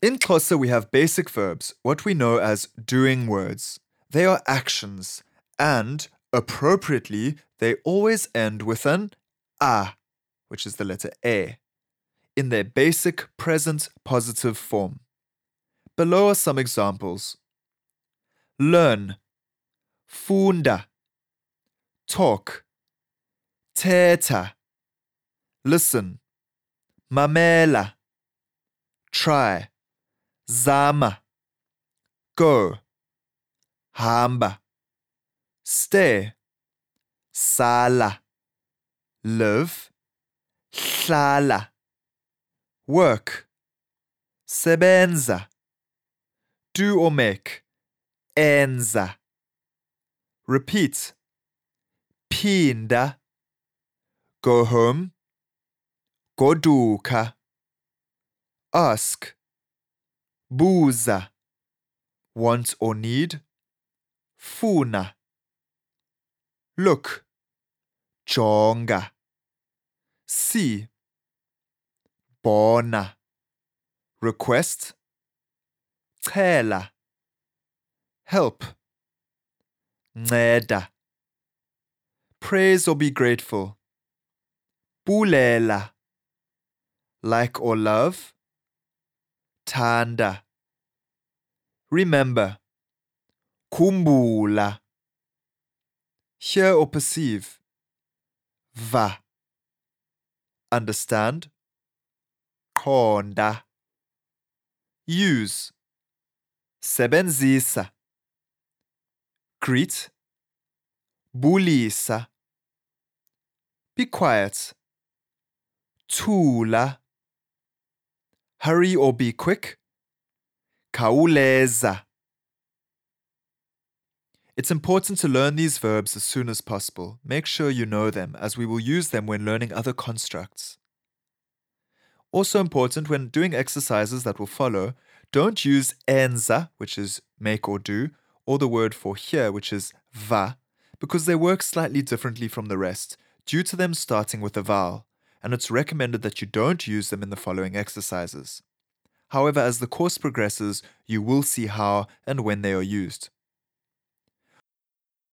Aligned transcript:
In 0.00 0.16
Xhosa, 0.18 0.56
we 0.56 0.68
have 0.68 0.92
basic 0.92 1.28
verbs, 1.28 1.74
what 1.82 2.04
we 2.04 2.14
know 2.14 2.38
as 2.38 2.68
doing 2.82 3.26
words. 3.26 3.80
They 4.08 4.24
are 4.24 4.40
actions, 4.46 5.24
and 5.58 6.06
appropriately, 6.32 7.38
they 7.58 7.74
always 7.84 8.28
end 8.32 8.62
with 8.62 8.86
an 8.86 9.10
a, 9.60 9.94
which 10.46 10.66
is 10.66 10.76
the 10.76 10.84
letter 10.84 11.10
a, 11.24 11.58
in 12.36 12.50
their 12.50 12.62
basic 12.62 13.28
present 13.36 13.88
positive 14.04 14.56
form. 14.56 15.00
Below 15.96 16.28
are 16.28 16.36
some 16.36 16.60
examples. 16.60 17.36
Learn, 18.56 19.16
funda, 20.06 20.86
talk, 22.06 22.64
thetha, 23.76 24.52
listen, 25.64 26.20
mamela, 27.12 27.94
try, 29.10 29.70
zama, 30.50 31.22
go, 32.34 32.78
hamba, 33.92 34.60
stay, 35.62 36.32
sala, 37.32 38.22
live, 39.24 39.90
hlala, 40.72 41.68
work, 42.86 43.46
sebenza, 44.46 45.48
do 46.72 46.98
or 46.98 47.10
make, 47.10 47.62
enza, 48.34 49.16
repeat, 50.46 51.12
phinda, 52.32 53.18
go 54.42 54.64
home, 54.64 55.12
goduka, 56.38 57.34
ask, 58.72 59.34
buza, 60.50 61.30
want 62.34 62.74
or 62.80 62.94
need, 62.94 63.40
funa, 64.36 65.14
look, 66.76 67.24
jonga, 68.26 69.10
see, 70.26 70.88
bona, 72.42 73.16
request, 74.22 74.94
cela, 76.20 76.92
help, 78.24 78.64
nceda, 80.16 80.88
praise 82.40 82.88
or 82.88 82.96
be 82.96 83.10
grateful, 83.10 83.76
bulela, 85.06 85.90
like 87.22 87.60
or 87.60 87.76
love, 87.76 88.34
thanda, 89.66 90.44
remember, 91.90 92.58
Khumbula. 93.72 94.80
hear 96.38 96.72
or 96.72 96.86
perceive, 96.86 97.60
va, 98.74 99.18
understand, 100.70 101.50
Qonda. 102.76 103.64
use, 105.06 105.72
sebenzisa, 106.82 107.92
greet, 109.60 110.10
bulisa, 111.34 112.28
be 113.96 114.06
quiet, 114.06 114.74
thula, 116.08 116.98
hurry 118.60 118.94
or 118.94 119.12
be 119.12 119.32
quick, 119.32 119.78
khawuleza. 120.92 122.02
It's 124.56 124.70
important 124.72 125.18
to 125.20 125.28
learn 125.28 125.54
these 125.54 125.78
verbs 125.78 126.16
as 126.16 126.24
soon 126.24 126.48
as 126.48 126.60
possible. 126.60 127.20
Make 127.24 127.46
sure 127.46 127.70
you 127.70 127.86
know 127.86 128.10
them, 128.10 128.36
as 128.40 128.56
we 128.56 128.66
will 128.66 128.80
use 128.80 129.10
them 129.10 129.26
when 129.26 129.44
learning 129.44 129.72
other 129.72 129.92
constructs. 129.92 130.78
Also 132.32 132.60
important 132.60 133.08
when 133.08 133.28
doing 133.28 133.54
exercises 133.54 134.24
that 134.24 134.38
will 134.38 134.48
follow, 134.48 134.94
don't 135.30 135.64
use 135.64 135.94
enza, 136.08 136.70
which 136.78 136.98
is 136.98 137.22
make 137.38 137.68
or 137.68 137.78
do, 137.78 138.10
or 138.46 138.58
the 138.58 138.66
word 138.66 138.94
for 138.94 139.14
hear, 139.14 139.52
which 139.52 139.72
is 139.72 139.92
va, 140.12 140.58
because 140.98 141.26
they 141.26 141.34
work 141.34 141.62
slightly 141.62 142.02
differently 142.02 142.48
from 142.48 142.66
the 142.66 142.78
rest 142.78 143.16
due 143.46 143.62
to 143.62 143.76
them 143.76 143.94
starting 143.94 144.40
with 144.40 144.56
a 144.56 144.62
vowel, 144.62 145.06
and 145.42 145.54
it's 145.54 145.70
recommended 145.70 146.22
that 146.22 146.40
you 146.40 146.46
don't 146.46 146.86
use 146.86 147.10
them 147.10 147.22
in 147.22 147.30
the 147.30 147.36
following 147.36 147.76
exercises. 147.76 148.62
However, 149.28 149.60
as 149.60 149.78
the 149.78 149.86
course 149.86 150.18
progresses, 150.18 150.82
you 151.06 151.20
will 151.22 151.42
see 151.42 151.66
how 151.66 152.06
and 152.26 152.40
when 152.40 152.62
they 152.62 152.72
are 152.72 152.82
used. 152.82 153.28